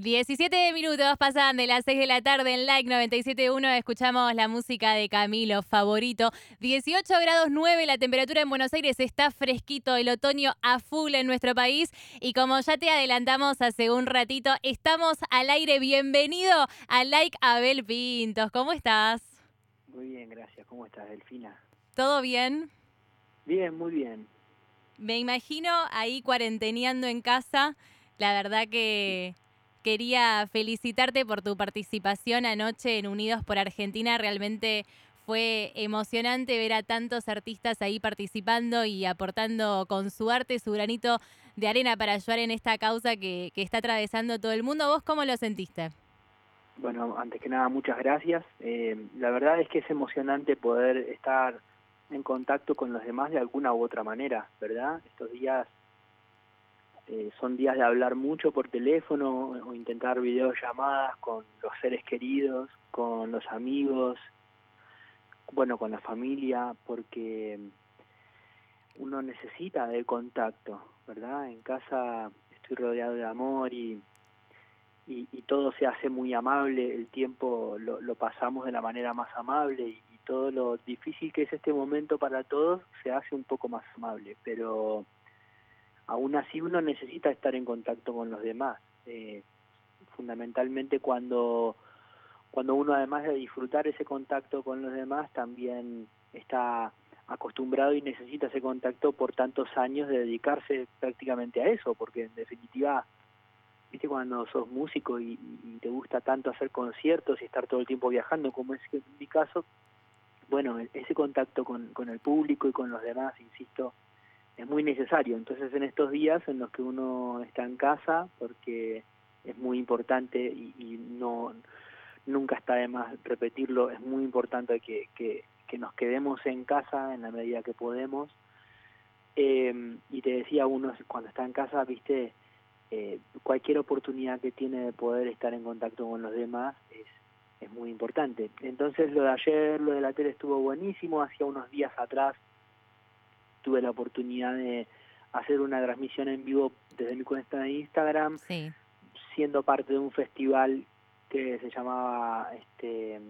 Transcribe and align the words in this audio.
17 0.00 0.72
minutos 0.72 1.06
pasan 1.18 1.58
de 1.58 1.66
las 1.66 1.84
6 1.84 1.98
de 1.98 2.06
la 2.06 2.22
tarde 2.22 2.54
en 2.54 2.64
Like 2.64 2.88
97.1. 2.88 3.76
Escuchamos 3.76 4.34
la 4.34 4.48
música 4.48 4.94
de 4.94 5.10
Camilo, 5.10 5.60
favorito. 5.62 6.30
18 6.60 7.06
grados 7.20 7.48
9, 7.50 7.84
la 7.84 7.98
temperatura 7.98 8.40
en 8.40 8.48
Buenos 8.48 8.72
Aires 8.72 8.98
está 8.98 9.30
fresquito, 9.30 9.96
el 9.96 10.08
otoño 10.08 10.54
a 10.62 10.78
full 10.78 11.14
en 11.14 11.26
nuestro 11.26 11.54
país. 11.54 11.90
Y 12.18 12.32
como 12.32 12.58
ya 12.60 12.78
te 12.78 12.88
adelantamos 12.88 13.60
hace 13.60 13.90
un 13.90 14.06
ratito, 14.06 14.50
estamos 14.62 15.18
al 15.28 15.50
aire. 15.50 15.78
Bienvenido 15.78 16.66
a 16.88 17.04
Like 17.04 17.36
Abel 17.42 17.84
Pintos. 17.84 18.50
¿Cómo 18.52 18.72
estás? 18.72 19.20
Muy 19.88 20.08
bien, 20.08 20.30
gracias. 20.30 20.66
¿Cómo 20.66 20.86
estás, 20.86 21.10
Delfina? 21.10 21.62
¿Todo 21.94 22.22
bien? 22.22 22.70
Bien, 23.44 23.76
muy 23.76 23.92
bien. 23.92 24.26
Me 24.96 25.18
imagino 25.18 25.70
ahí 25.90 26.22
cuarenteneando 26.22 27.06
en 27.06 27.20
casa. 27.20 27.76
La 28.16 28.32
verdad 28.32 28.66
que 28.66 29.34
Quería 29.82 30.46
felicitarte 30.46 31.24
por 31.24 31.40
tu 31.40 31.56
participación 31.56 32.44
anoche 32.44 32.98
en 32.98 33.06
Unidos 33.06 33.42
por 33.42 33.58
Argentina. 33.58 34.18
Realmente 34.18 34.84
fue 35.24 35.72
emocionante 35.74 36.58
ver 36.58 36.74
a 36.74 36.82
tantos 36.82 37.30
artistas 37.30 37.80
ahí 37.80 37.98
participando 37.98 38.84
y 38.84 39.06
aportando 39.06 39.86
con 39.88 40.10
su 40.10 40.30
arte 40.30 40.58
su 40.58 40.72
granito 40.72 41.18
de 41.56 41.68
arena 41.68 41.96
para 41.96 42.12
ayudar 42.12 42.40
en 42.40 42.50
esta 42.50 42.76
causa 42.76 43.16
que, 43.16 43.52
está 43.56 43.78
atravesando 43.78 44.38
todo 44.38 44.52
el 44.52 44.62
mundo. 44.62 44.86
¿Vos 44.86 45.02
cómo 45.02 45.24
lo 45.24 45.34
sentiste? 45.38 45.88
Bueno, 46.76 47.16
antes 47.16 47.40
que 47.40 47.48
nada, 47.48 47.70
muchas 47.70 47.96
gracias. 47.96 48.44
Eh, 48.60 49.02
la 49.16 49.30
verdad 49.30 49.60
es 49.60 49.68
que 49.70 49.78
es 49.78 49.90
emocionante 49.90 50.56
poder 50.56 50.98
estar 50.98 51.58
en 52.10 52.22
contacto 52.22 52.74
con 52.74 52.92
los 52.92 53.02
demás 53.02 53.30
de 53.30 53.38
alguna 53.38 53.72
u 53.72 53.82
otra 53.82 54.04
manera, 54.04 54.46
¿verdad? 54.60 55.00
Estos 55.06 55.30
días 55.32 55.66
eh, 57.12 57.32
son 57.40 57.56
días 57.56 57.76
de 57.76 57.82
hablar 57.82 58.14
mucho 58.14 58.52
por 58.52 58.68
teléfono 58.68 59.50
o 59.66 59.74
intentar 59.74 60.20
videollamadas 60.20 61.16
con 61.16 61.44
los 61.60 61.72
seres 61.80 62.04
queridos, 62.04 62.70
con 62.92 63.32
los 63.32 63.44
amigos, 63.48 64.16
bueno, 65.50 65.76
con 65.76 65.90
la 65.90 65.98
familia, 65.98 66.72
porque 66.86 67.58
uno 68.94 69.22
necesita 69.22 69.88
de 69.88 70.04
contacto, 70.04 70.80
¿verdad? 71.08 71.48
En 71.48 71.62
casa 71.62 72.30
estoy 72.52 72.76
rodeado 72.76 73.14
de 73.14 73.24
amor 73.24 73.74
y, 73.74 74.00
y, 75.08 75.42
todo 75.48 75.72
se 75.72 75.86
hace 75.86 76.08
muy 76.08 76.32
amable, 76.32 76.94
el 76.94 77.08
tiempo 77.08 77.76
lo, 77.80 78.00
lo 78.00 78.14
pasamos 78.14 78.66
de 78.66 78.70
la 78.70 78.80
manera 78.80 79.14
más 79.14 79.30
amable 79.34 79.82
y, 79.82 80.02
y 80.14 80.18
todo 80.24 80.52
lo 80.52 80.76
difícil 80.76 81.32
que 81.32 81.42
es 81.42 81.52
este 81.52 81.72
momento 81.72 82.18
para 82.18 82.44
todos 82.44 82.82
se 83.02 83.10
hace 83.10 83.34
un 83.34 83.42
poco 83.42 83.68
más 83.68 83.82
amable, 83.96 84.36
pero 84.44 85.04
aún 86.10 86.34
así 86.34 86.60
uno 86.60 86.80
necesita 86.80 87.30
estar 87.30 87.54
en 87.54 87.64
contacto 87.64 88.12
con 88.12 88.30
los 88.30 88.42
demás. 88.42 88.78
Eh, 89.06 89.42
fundamentalmente 90.16 90.98
cuando, 90.98 91.76
cuando 92.50 92.74
uno 92.74 92.94
además 92.94 93.22
de 93.22 93.34
disfrutar 93.34 93.86
ese 93.86 94.04
contacto 94.04 94.64
con 94.64 94.82
los 94.82 94.92
demás, 94.92 95.32
también 95.32 96.08
está 96.32 96.92
acostumbrado 97.28 97.94
y 97.94 98.02
necesita 98.02 98.48
ese 98.48 98.60
contacto 98.60 99.12
por 99.12 99.32
tantos 99.34 99.68
años 99.76 100.08
de 100.08 100.18
dedicarse 100.18 100.88
prácticamente 100.98 101.62
a 101.62 101.68
eso, 101.68 101.94
porque 101.94 102.24
en 102.24 102.34
definitiva, 102.34 103.06
viste 103.92 104.08
cuando 104.08 104.46
sos 104.46 104.68
músico 104.68 105.20
y, 105.20 105.38
te 105.80 105.88
gusta 105.88 106.20
tanto 106.20 106.50
hacer 106.50 106.70
conciertos 106.70 107.40
y 107.40 107.44
estar 107.44 107.68
todo 107.68 107.80
el 107.80 107.86
tiempo 107.86 108.08
viajando, 108.08 108.50
como 108.50 108.74
es 108.74 108.80
mi 109.20 109.28
caso, 109.28 109.64
bueno, 110.48 110.76
ese 110.92 111.14
contacto 111.14 111.64
con, 111.64 111.92
con 111.92 112.08
el 112.08 112.18
público 112.18 112.66
y 112.66 112.72
con 112.72 112.90
los 112.90 113.00
demás, 113.00 113.40
insisto, 113.40 113.94
es 114.60 114.68
muy 114.68 114.82
necesario. 114.82 115.36
Entonces 115.36 115.72
en 115.74 115.82
estos 115.82 116.10
días 116.10 116.42
en 116.46 116.58
los 116.58 116.70
que 116.70 116.82
uno 116.82 117.42
está 117.42 117.64
en 117.64 117.76
casa, 117.76 118.28
porque 118.38 119.02
es 119.44 119.58
muy 119.58 119.78
importante 119.78 120.38
y, 120.38 120.98
no 121.18 121.54
nunca 122.26 122.56
está 122.56 122.74
de 122.74 122.86
más 122.86 123.12
repetirlo, 123.24 123.90
es 123.90 123.98
muy 124.00 124.22
importante 124.22 124.78
que, 124.80 125.08
que, 125.14 125.44
nos 125.78 125.94
quedemos 125.94 126.44
en 126.46 126.64
casa 126.64 127.14
en 127.14 127.22
la 127.22 127.30
medida 127.30 127.62
que 127.62 127.72
podemos. 127.72 128.28
Eh, 129.36 129.96
y 130.10 130.20
te 130.20 130.30
decía 130.30 130.66
uno, 130.66 130.92
cuando 131.06 131.28
está 131.28 131.44
en 131.44 131.52
casa, 131.52 131.84
viste, 131.84 132.32
eh, 132.90 133.20
cualquier 133.42 133.78
oportunidad 133.78 134.40
que 134.40 134.50
tiene 134.50 134.80
de 134.80 134.92
poder 134.92 135.28
estar 135.28 135.54
en 135.54 135.62
contacto 135.62 136.08
con 136.08 136.22
los 136.22 136.32
demás 136.32 136.76
es, 136.90 137.06
es 137.60 137.70
muy 137.70 137.90
importante. 137.90 138.50
Entonces 138.62 139.12
lo 139.12 139.22
de 139.22 139.30
ayer, 139.30 139.80
lo 139.80 139.92
de 139.92 140.00
la 140.00 140.12
tele 140.12 140.30
estuvo 140.30 140.58
buenísimo, 140.58 141.22
hacía 141.22 141.46
unos 141.46 141.70
días 141.70 141.92
atrás 141.96 142.34
tuve 143.62 143.82
la 143.82 143.90
oportunidad 143.90 144.54
de 144.54 144.86
hacer 145.32 145.60
una 145.60 145.82
transmisión 145.82 146.28
en 146.28 146.44
vivo 146.44 146.72
desde 146.96 147.16
mi 147.16 147.24
cuenta 147.24 147.58
de 147.58 147.70
Instagram, 147.70 148.38
siendo 149.34 149.62
parte 149.62 149.92
de 149.92 149.98
un 149.98 150.10
festival 150.10 150.84
que 151.28 151.58
se 151.60 151.70
llamaba 151.70 152.50
este 152.54 153.20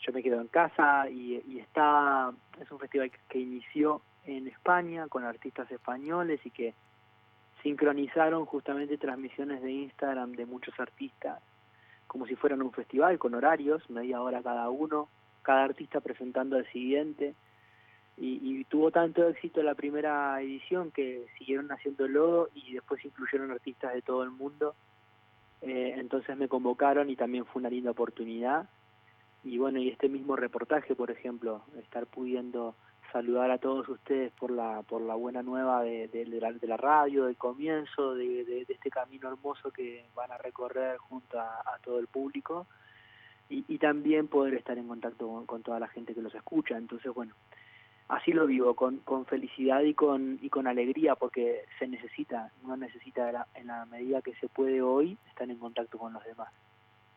Yo 0.00 0.12
me 0.12 0.22
quedo 0.22 0.40
en 0.40 0.48
casa 0.48 1.08
y, 1.10 1.42
y 1.46 1.58
está, 1.58 2.32
es 2.60 2.70
un 2.70 2.78
festival 2.78 3.10
que, 3.28 3.38
inició 3.38 4.02
en 4.26 4.46
España 4.46 5.08
con 5.08 5.24
artistas 5.24 5.70
españoles 5.70 6.40
y 6.44 6.50
que 6.50 6.74
sincronizaron 7.62 8.46
justamente 8.46 8.96
transmisiones 8.96 9.62
de 9.62 9.72
Instagram 9.72 10.32
de 10.32 10.46
muchos 10.46 10.78
artistas, 10.78 11.40
como 12.06 12.26
si 12.26 12.36
fueran 12.36 12.62
un 12.62 12.72
festival 12.72 13.18
con 13.18 13.34
horarios, 13.34 13.88
media 13.90 14.22
hora 14.22 14.42
cada 14.42 14.68
uno, 14.70 15.08
cada 15.42 15.64
artista 15.64 16.00
presentando 16.00 16.56
al 16.56 16.66
siguiente 16.70 17.34
y, 18.16 18.64
tuvo 18.64 18.90
tanto 18.90 19.28
éxito 19.28 19.62
la 19.62 19.74
primera 19.74 20.40
edición 20.40 20.90
que 20.90 21.26
siguieron 21.38 21.68
haciéndolo 21.70 22.48
y 22.54 22.74
después 22.74 23.04
incluyeron 23.04 23.50
artistas 23.50 23.92
de 23.92 24.02
todo 24.02 24.22
el 24.22 24.30
mundo. 24.30 24.74
Eh, 25.62 25.94
entonces 25.96 26.36
me 26.36 26.48
convocaron 26.48 27.10
y 27.10 27.16
también 27.16 27.44
fue 27.44 27.60
una 27.60 27.70
linda 27.70 27.90
oportunidad. 27.90 28.68
Y 29.42 29.58
bueno, 29.58 29.78
y 29.78 29.88
este 29.88 30.08
mismo 30.08 30.36
reportaje, 30.36 30.94
por 30.94 31.10
ejemplo, 31.10 31.62
estar 31.78 32.06
pudiendo 32.06 32.74
saludar 33.12 33.50
a 33.50 33.58
todos 33.58 33.88
ustedes 33.88 34.32
por 34.32 34.50
la 34.50 34.82
por 34.82 35.00
la 35.00 35.14
buena 35.14 35.42
nueva 35.42 35.82
de, 35.82 36.08
de, 36.08 36.26
la, 36.26 36.52
de 36.52 36.66
la, 36.66 36.76
radio, 36.76 37.26
del 37.26 37.36
comienzo, 37.36 38.14
de, 38.14 38.44
de, 38.44 38.66
este 38.68 38.90
camino 38.90 39.28
hermoso 39.28 39.70
que 39.70 40.06
van 40.16 40.32
a 40.32 40.38
recorrer 40.38 40.96
junto 40.98 41.38
a, 41.38 41.78
todo 41.82 41.98
el 41.98 42.06
público. 42.06 42.66
Y, 43.48 43.64
y, 43.68 43.78
también 43.78 44.26
poder 44.26 44.54
estar 44.54 44.78
en 44.78 44.88
contacto 44.88 45.28
con, 45.28 45.46
con 45.46 45.62
toda 45.62 45.78
la 45.78 45.88
gente 45.88 46.14
que 46.14 46.22
los 46.22 46.34
escucha. 46.34 46.76
Entonces, 46.76 47.12
bueno, 47.12 47.34
así 48.08 48.32
lo 48.32 48.46
vivo, 48.46 48.74
con, 48.74 48.98
con 48.98 49.26
felicidad 49.26 49.80
y 49.82 49.94
con, 49.94 50.38
y 50.42 50.48
con 50.50 50.66
alegría, 50.66 51.14
porque 51.14 51.64
se 51.78 51.86
necesita, 51.86 52.50
uno 52.62 52.76
necesita 52.76 53.46
en 53.54 53.66
la 53.66 53.86
medida 53.86 54.22
que 54.22 54.34
se 54.34 54.48
puede 54.48 54.82
hoy 54.82 55.16
estar 55.28 55.50
en 55.50 55.58
contacto 55.58 55.98
con 55.98 56.12
los 56.12 56.24
demás. 56.24 56.48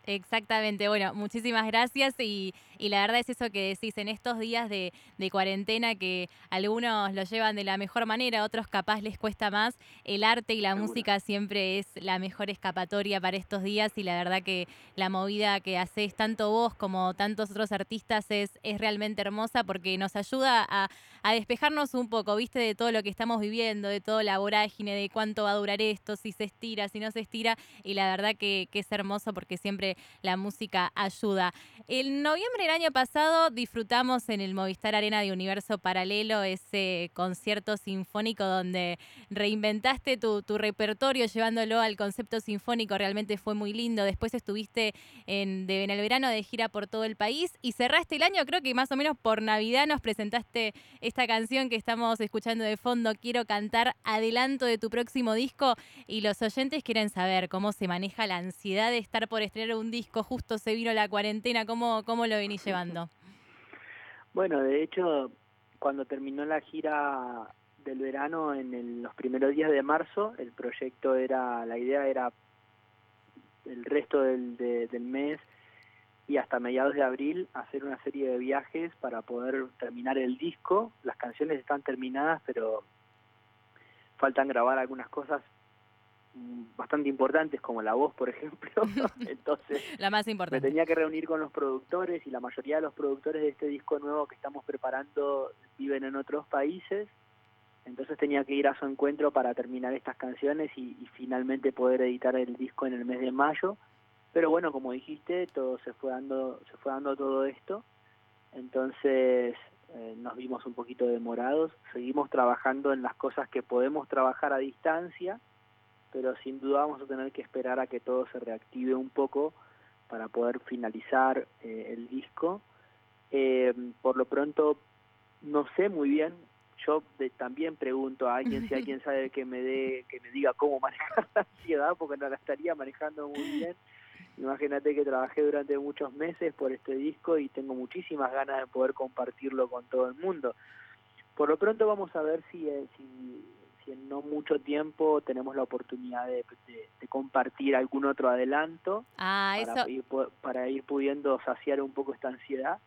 Exactamente, 0.07 0.87
bueno, 0.87 1.13
muchísimas 1.13 1.67
gracias 1.67 2.15
y, 2.17 2.53
y, 2.77 2.87
la 2.87 3.01
verdad 3.01 3.19
es 3.19 3.27
eso 3.27 3.49
que 3.49 3.67
decís, 3.67 3.97
en 3.97 4.07
estos 4.07 4.39
días 4.39 4.69
de, 4.69 4.93
de, 5.17 5.29
cuarentena 5.29 5.95
que 5.95 6.29
algunos 6.49 7.13
lo 7.13 7.23
llevan 7.23 7.57
de 7.57 7.65
la 7.65 7.75
mejor 7.75 8.05
manera, 8.05 8.45
otros 8.45 8.69
capaz 8.69 9.01
les 9.01 9.17
cuesta 9.17 9.51
más, 9.51 9.77
el 10.05 10.23
arte 10.23 10.53
y 10.53 10.61
la 10.61 10.77
música 10.77 11.19
siempre 11.19 11.79
es 11.79 11.87
la 11.95 12.19
mejor 12.19 12.49
escapatoria 12.49 13.19
para 13.19 13.35
estos 13.35 13.63
días 13.63 13.97
y 13.97 14.03
la 14.03 14.15
verdad 14.15 14.43
que 14.43 14.69
la 14.95 15.09
movida 15.09 15.59
que 15.59 15.77
haces 15.77 16.15
tanto 16.15 16.51
vos 16.51 16.73
como 16.73 17.13
tantos 17.13 17.51
otros 17.51 17.73
artistas 17.73 18.27
es, 18.29 18.57
es 18.63 18.79
realmente 18.79 19.21
hermosa 19.21 19.65
porque 19.65 19.97
nos 19.97 20.15
ayuda 20.15 20.65
a, 20.69 20.87
a 21.21 21.33
despejarnos 21.33 21.93
un 21.95 22.07
poco, 22.07 22.37
viste, 22.37 22.59
de 22.59 22.75
todo 22.75 22.93
lo 22.93 23.03
que 23.03 23.09
estamos 23.09 23.41
viviendo, 23.41 23.89
de 23.89 23.99
toda 23.99 24.23
la 24.23 24.37
vorágine, 24.37 24.95
de 24.95 25.09
cuánto 25.09 25.43
va 25.43 25.51
a 25.51 25.55
durar 25.55 25.81
esto, 25.81 26.15
si 26.15 26.31
se 26.31 26.45
estira, 26.45 26.87
si 26.87 27.01
no 27.01 27.11
se 27.11 27.19
estira 27.19 27.57
y 27.83 27.93
la 27.93 28.09
verdad 28.09 28.37
que, 28.37 28.69
que 28.71 28.79
es 28.79 28.89
hermoso 28.93 29.33
porque 29.33 29.57
siempre 29.57 29.96
la 30.21 30.37
música 30.37 30.91
ayuda. 30.95 31.53
En 31.87 32.21
noviembre 32.23 32.63
del 32.63 32.71
año 32.71 32.91
pasado 32.91 33.49
disfrutamos 33.49 34.29
en 34.29 34.41
el 34.41 34.53
Movistar 34.53 34.95
Arena 34.95 35.21
de 35.21 35.31
Universo 35.31 35.77
Paralelo 35.77 36.43
ese 36.43 37.11
concierto 37.13 37.77
sinfónico 37.77 38.43
donde 38.43 38.99
reinventaste 39.29 40.17
tu, 40.17 40.41
repertorio 40.57 41.25
llevándolo 41.25 41.79
al 41.79 41.95
concepto 41.95 42.39
sinfónico, 42.39 42.97
realmente 42.97 43.37
fue 43.37 43.53
muy 43.53 43.73
lindo. 43.73 44.03
Después 44.03 44.33
estuviste 44.33 44.93
en, 45.25 45.69
en 45.69 45.89
el 45.89 46.01
verano 46.01 46.29
de 46.29 46.43
gira 46.43 46.69
por 46.69 46.87
todo 46.87 47.03
el 47.03 47.15
país 47.15 47.51
y 47.61 47.73
cerraste 47.73 48.15
el 48.15 48.23
año, 48.23 48.45
creo 48.45 48.61
que 48.61 48.73
más 48.73 48.91
o 48.91 48.95
menos 48.95 49.17
por 49.21 49.41
Navidad 49.41 49.87
nos 49.87 50.01
presentaste 50.01 50.73
esta 51.01 51.27
canción 51.27 51.69
que 51.69 51.75
estamos 51.75 52.19
escuchando 52.19 52.63
de 52.63 52.77
fondo, 52.77 53.13
Quiero 53.19 53.45
cantar, 53.45 53.95
adelanto 54.03 54.65
de 54.65 54.77
tu 54.77 54.89
próximo 54.89 55.33
disco 55.33 55.75
y 56.05 56.21
los 56.21 56.41
oyentes 56.41 56.83
quieren 56.83 57.09
saber 57.09 57.49
cómo 57.49 57.71
se 57.71 57.87
maneja 57.87 58.27
la 58.27 58.37
ansiedad 58.37 58.91
de 58.91 58.99
estar 58.99 59.27
por 59.27 59.41
estrenar 59.41 59.75
un 59.75 59.86
disco, 59.91 60.23
justo 60.23 60.57
se 60.57 60.75
vino 60.75 60.93
la 60.93 61.09
cuarentena, 61.09 61.65
¿cómo, 61.65 62.03
cómo 62.03 62.27
lo 62.27 62.35
venís 62.35 62.63
llevando? 62.63 63.09
Bueno, 64.33 64.61
de 64.61 64.83
hecho, 64.83 65.31
cuando 65.79 66.05
terminó 66.05 66.45
la 66.45 66.61
gira 66.61 67.47
del 67.83 67.97
verano, 67.97 68.53
en 68.53 69.01
los 69.01 69.15
primeros 69.15 69.55
días 69.55 69.71
de 69.71 69.81
marzo, 69.81 70.35
el 70.37 70.51
proyecto 70.51 71.15
era, 71.15 71.65
la 71.65 71.79
idea 71.79 72.05
era 72.05 72.31
el 73.65 73.83
resto 73.83 74.21
del, 74.21 74.55
del 74.57 75.01
mes 75.01 75.39
y 76.27 76.37
hasta 76.37 76.59
mediados 76.59 76.93
de 76.93 77.03
abril 77.03 77.47
hacer 77.53 77.85
una 77.85 77.97
serie 78.03 78.29
de 78.29 78.37
viajes 78.37 78.91
para 78.99 79.21
poder 79.21 79.65
terminar 79.79 80.17
el 80.17 80.37
disco. 80.37 80.91
Las 81.03 81.17
canciones 81.17 81.59
están 81.59 81.81
terminadas, 81.81 82.41
pero 82.45 82.83
faltan 84.17 84.49
grabar 84.49 84.77
algunas 84.77 85.09
cosas 85.09 85.41
bastante 86.75 87.09
importantes 87.09 87.59
como 87.61 87.81
la 87.81 87.93
voz, 87.93 88.13
por 88.13 88.29
ejemplo. 88.29 88.83
Entonces, 89.27 89.81
la 89.99 90.09
más 90.09 90.27
importante. 90.27 90.65
Me 90.65 90.69
tenía 90.69 90.85
que 90.85 90.95
reunir 90.95 91.25
con 91.25 91.39
los 91.39 91.51
productores 91.51 92.25
y 92.25 92.29
la 92.29 92.39
mayoría 92.39 92.77
de 92.77 92.83
los 92.83 92.93
productores 92.93 93.41
de 93.41 93.49
este 93.49 93.67
disco 93.67 93.99
nuevo 93.99 94.27
que 94.27 94.35
estamos 94.35 94.63
preparando 94.63 95.51
viven 95.77 96.03
en 96.03 96.15
otros 96.15 96.45
países. 96.47 97.07
Entonces 97.85 98.17
tenía 98.17 98.43
que 98.43 98.53
ir 98.53 98.67
a 98.67 98.77
su 98.77 98.85
encuentro 98.85 99.31
para 99.31 99.53
terminar 99.53 99.93
estas 99.93 100.17
canciones 100.17 100.69
y, 100.75 100.97
y 101.01 101.07
finalmente 101.13 101.71
poder 101.71 102.01
editar 102.01 102.35
el 102.35 102.55
disco 102.55 102.85
en 102.85 102.93
el 102.93 103.05
mes 103.05 103.21
de 103.21 103.31
mayo. 103.31 103.77
Pero 104.33 104.49
bueno, 104.49 104.71
como 104.71 104.91
dijiste, 104.91 105.47
todo 105.47 105.79
se 105.79 105.93
fue 105.93 106.11
dando, 106.11 106.59
se 106.69 106.77
fue 106.77 106.91
dando 106.91 107.15
todo 107.15 107.45
esto. 107.45 107.83
Entonces 108.51 109.55
eh, 109.93 110.15
nos 110.17 110.35
vimos 110.35 110.65
un 110.65 110.73
poquito 110.73 111.07
demorados. 111.07 111.71
Seguimos 111.93 112.29
trabajando 112.29 112.93
en 112.93 113.01
las 113.01 113.15
cosas 113.15 113.47
que 113.49 113.63
podemos 113.63 114.07
trabajar 114.07 114.53
a 114.53 114.57
distancia, 114.57 115.39
pero 116.17 116.35
sin 116.37 116.59
duda 116.59 116.79
vamos 116.79 116.99
a 116.99 117.05
tener 117.05 117.31
que 117.31 117.43
esperar 117.43 117.79
a 117.79 117.85
que 117.85 117.99
todo 117.99 118.25
se 118.31 118.39
reactive 118.39 118.95
un 118.95 119.09
poco 119.11 119.53
para 120.09 120.27
poder 120.27 120.59
finalizar 120.61 121.47
eh, 121.61 121.93
el 121.95 122.07
disco. 122.07 122.59
Eh, 123.29 123.71
por 124.01 124.17
lo 124.17 124.25
pronto, 124.25 124.79
no 125.43 125.67
sé 125.75 125.89
muy 125.89 126.09
bien. 126.09 126.33
Yo 126.87 127.03
también 127.37 127.75
pregunto 127.75 128.27
a 128.27 128.37
alguien 128.37 128.67
si 128.67 128.73
alguien 128.73 128.99
sabe 129.03 129.29
que 129.29 129.45
me 129.45 129.61
dé, 129.61 130.05
que 130.09 130.19
me 130.19 130.31
diga 130.31 130.55
cómo 130.55 130.79
manejar 130.79 131.27
la 131.35 131.41
ansiedad, 131.41 131.91
porque 131.95 132.17
no 132.17 132.27
la 132.29 132.35
estaría 132.35 132.73
manejando 132.73 133.27
muy 133.27 133.43
bien. 133.51 133.75
Imagínate 134.39 134.95
que 134.95 135.05
trabajé 135.05 135.43
durante 135.43 135.77
muchos 135.77 136.11
meses 136.13 136.51
por 136.55 136.71
este 136.71 136.95
disco 136.95 137.37
y 137.37 137.47
tengo 137.49 137.75
muchísimas 137.75 138.31
ganas 138.31 138.61
de 138.61 138.65
poder 138.65 138.95
compartirlo 138.95 139.69
con 139.69 139.85
todo 139.85 140.07
el 140.07 140.15
mundo. 140.15 140.55
Por 141.35 141.49
lo 141.49 141.57
pronto 141.57 141.85
vamos 141.85 142.15
a 142.15 142.23
ver 142.23 142.41
si, 142.51 142.67
eh, 142.67 142.87
si, 142.97 143.45
mucho 144.27 144.59
tiempo 144.59 145.21
tenemos 145.21 145.55
la 145.55 145.63
oportunidad 145.63 146.27
de, 146.27 146.45
compartir 147.09 147.75
algún 147.75 148.05
otro 148.05 148.29
adelanto 148.29 149.05
ah, 149.17 149.57
para, 149.65 149.89
ir, 149.89 150.03
para 150.41 150.67
ir 150.67 150.83
pudiendo 150.83 151.39
saciar 151.45 151.81
un 151.81 151.91
poco 151.91 152.13
esta 152.13 152.27
ansiedad. 152.27 152.79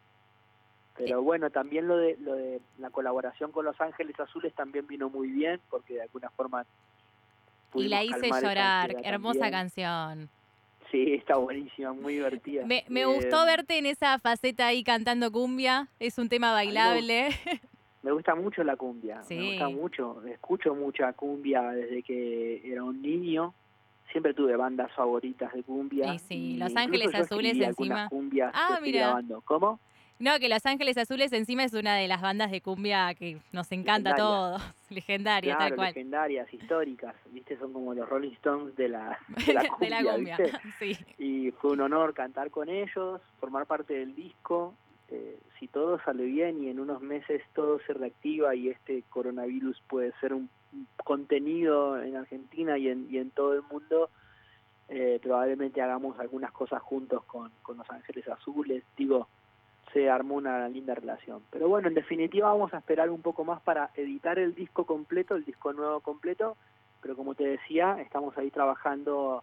Pero 0.96 1.22
bueno, 1.22 1.48
también 1.50 1.88
lo 1.88 1.96
de, 1.96 2.16
lo 2.20 2.34
de 2.34 2.60
la 2.78 2.90
colaboración 2.90 3.52
con 3.52 3.64
Los 3.64 3.80
Ángeles 3.80 4.18
Azules 4.20 4.54
también 4.54 4.86
vino 4.86 5.08
muy 5.08 5.28
bien 5.28 5.60
porque 5.70 5.94
de 5.94 6.02
alguna 6.02 6.28
forma... 6.30 6.66
Y 7.74 7.88
la 7.88 8.04
hice 8.04 8.28
llorar, 8.28 8.94
hermosa 9.04 9.50
canción. 9.50 10.28
Sí, 10.90 11.14
está 11.14 11.36
buenísima, 11.36 11.92
muy 11.92 12.14
divertida. 12.14 12.66
Me, 12.66 12.84
me 12.88 13.04
gustó 13.06 13.44
eh, 13.44 13.46
verte 13.46 13.78
en 13.78 13.86
esa 13.86 14.18
faceta 14.18 14.66
ahí 14.66 14.82
cantando 14.82 15.30
cumbia, 15.30 15.88
es 16.00 16.18
un 16.18 16.28
tema 16.28 16.52
bailable. 16.52 17.28
Me 18.02 18.12
gusta 18.12 18.34
mucho 18.34 18.64
la 18.64 18.76
cumbia, 18.76 19.22
me 19.28 19.50
gusta 19.50 19.68
mucho, 19.68 20.22
escucho 20.26 20.74
mucha 20.74 21.12
cumbia 21.12 21.70
desde 21.70 22.02
que 22.02 22.62
era 22.64 22.82
un 22.82 23.02
niño. 23.02 23.54
Siempre 24.10 24.34
tuve 24.34 24.56
bandas 24.56 24.90
favoritas 24.92 25.52
de 25.52 25.62
cumbia. 25.62 26.12
Sí, 26.14 26.18
sí, 26.18 26.56
Los 26.56 26.74
Ángeles 26.74 27.14
Azules 27.14 27.56
encima. 27.60 28.08
ah, 28.52 28.78
mira. 28.82 29.20
¿Cómo? 29.44 29.78
No, 30.20 30.38
que 30.38 30.50
Los 30.50 30.66
Ángeles 30.66 30.98
Azules 30.98 31.32
encima 31.32 31.64
es 31.64 31.72
una 31.72 31.96
de 31.96 32.06
las 32.06 32.20
bandas 32.20 32.50
de 32.50 32.60
cumbia 32.60 33.14
que 33.14 33.38
nos 33.52 33.72
encanta 33.72 34.10
a 34.10 34.14
todos. 34.14 34.62
Legendaria, 34.90 35.56
tal 35.56 35.74
cual. 35.74 35.88
legendarias, 35.88 36.52
históricas, 36.52 37.14
¿viste? 37.30 37.56
Son 37.56 37.72
como 37.72 37.94
los 37.94 38.06
Rolling 38.06 38.32
Stones 38.32 38.76
de 38.76 38.90
la, 38.90 39.18
de 39.80 39.88
la 39.90 40.02
cumbia. 40.02 40.36
sí. 40.78 40.98
Y 41.16 41.52
fue 41.52 41.72
un 41.72 41.80
honor 41.80 42.12
cantar 42.12 42.50
con 42.50 42.68
ellos, 42.68 43.22
formar 43.38 43.64
parte 43.64 43.94
del 43.94 44.14
disco. 44.14 44.74
Eh, 45.10 45.38
si 45.58 45.68
todo 45.68 45.98
sale 46.00 46.24
bien 46.24 46.62
y 46.62 46.68
en 46.68 46.80
unos 46.80 47.02
meses 47.02 47.42
todo 47.54 47.80
se 47.86 47.92
reactiva 47.92 48.54
y 48.54 48.68
este 48.68 49.02
coronavirus 49.10 49.82
puede 49.88 50.12
ser 50.20 50.32
un, 50.32 50.48
contenido 51.04 52.00
en 52.00 52.16
Argentina 52.16 52.78
y 52.78 52.88
en, 52.88 53.08
y 53.10 53.18
en 53.18 53.30
todo 53.30 53.54
el 53.54 53.62
mundo, 53.62 54.08
eh, 54.88 55.20
probablemente 55.22 55.80
hagamos 55.80 56.18
algunas 56.18 56.52
cosas 56.52 56.82
juntos 56.82 57.24
con, 57.24 57.50
Los 57.76 57.90
Ángeles 57.90 58.26
Azules. 58.28 58.84
Digo, 58.96 59.28
se 59.92 60.10
armó 60.10 60.36
una 60.36 60.68
linda 60.68 60.94
relación. 60.94 61.42
Pero 61.50 61.68
bueno, 61.68 61.88
en 61.88 61.94
definitiva 61.94 62.52
vamos 62.52 62.74
a 62.74 62.78
esperar 62.78 63.10
un 63.10 63.22
poco 63.22 63.44
más 63.44 63.60
para 63.62 63.90
editar 63.94 64.38
el 64.38 64.54
disco 64.54 64.84
completo, 64.84 65.36
el 65.36 65.44
disco 65.44 65.72
nuevo 65.72 66.00
completo, 66.00 66.56
pero 67.00 67.16
como 67.16 67.34
te 67.34 67.44
decía, 67.44 68.00
estamos 68.00 68.36
ahí 68.36 68.50
trabajando 68.50 69.42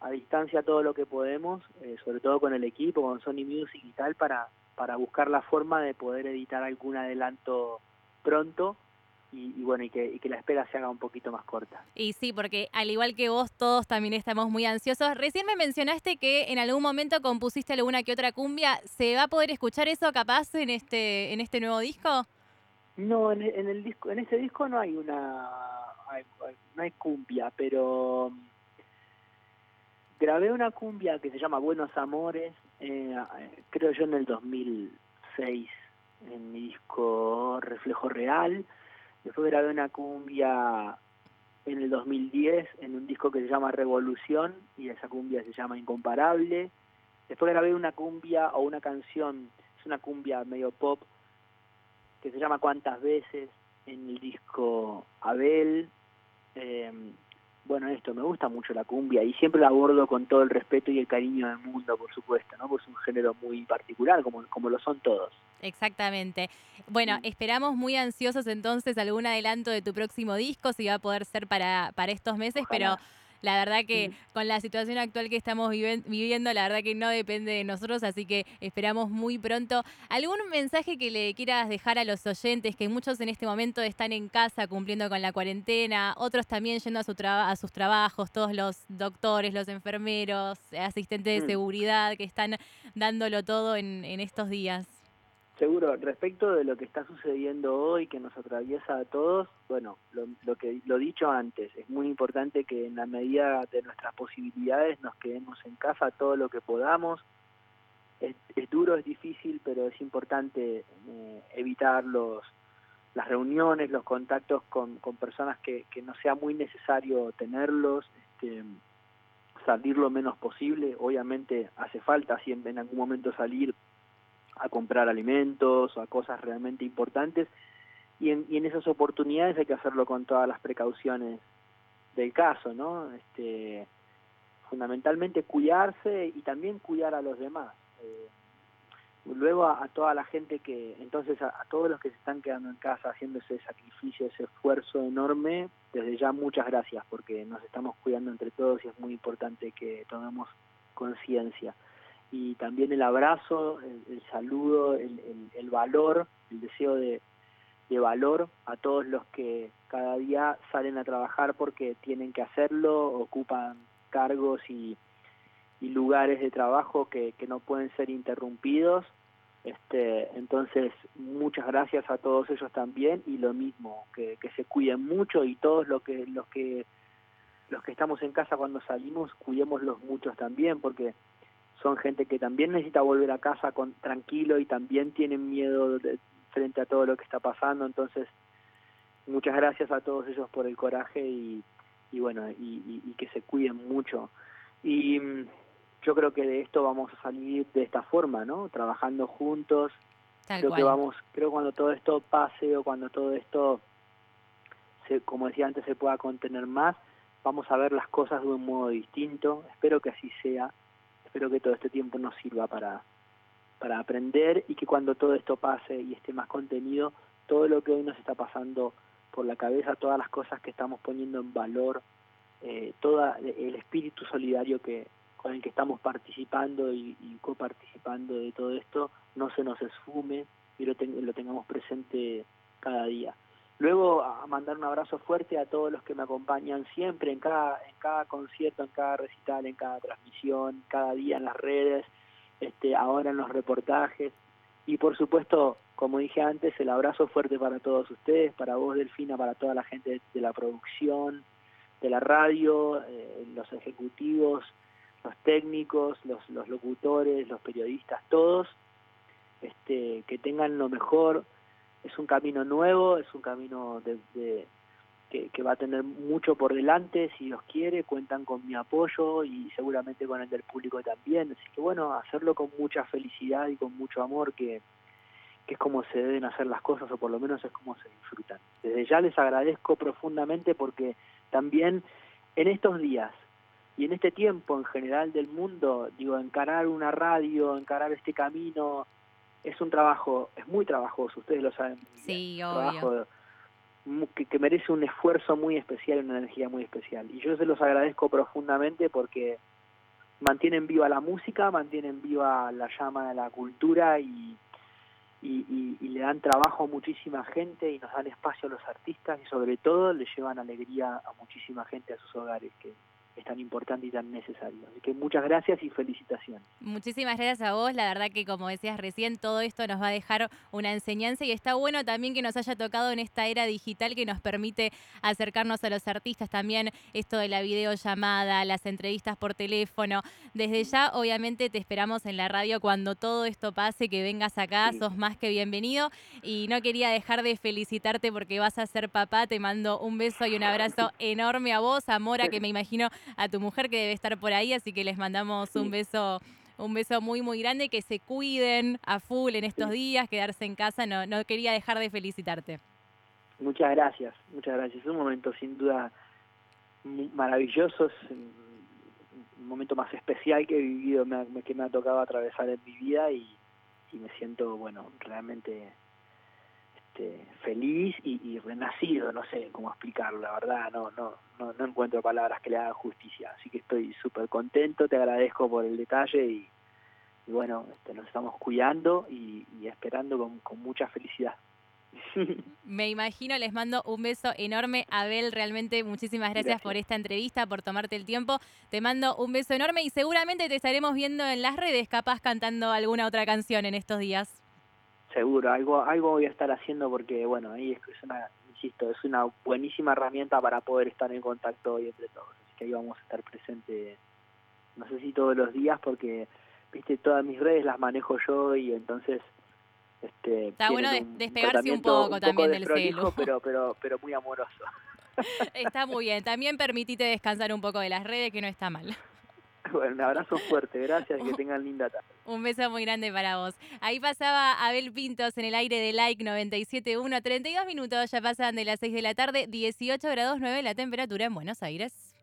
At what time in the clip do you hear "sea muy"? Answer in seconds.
116.16-116.54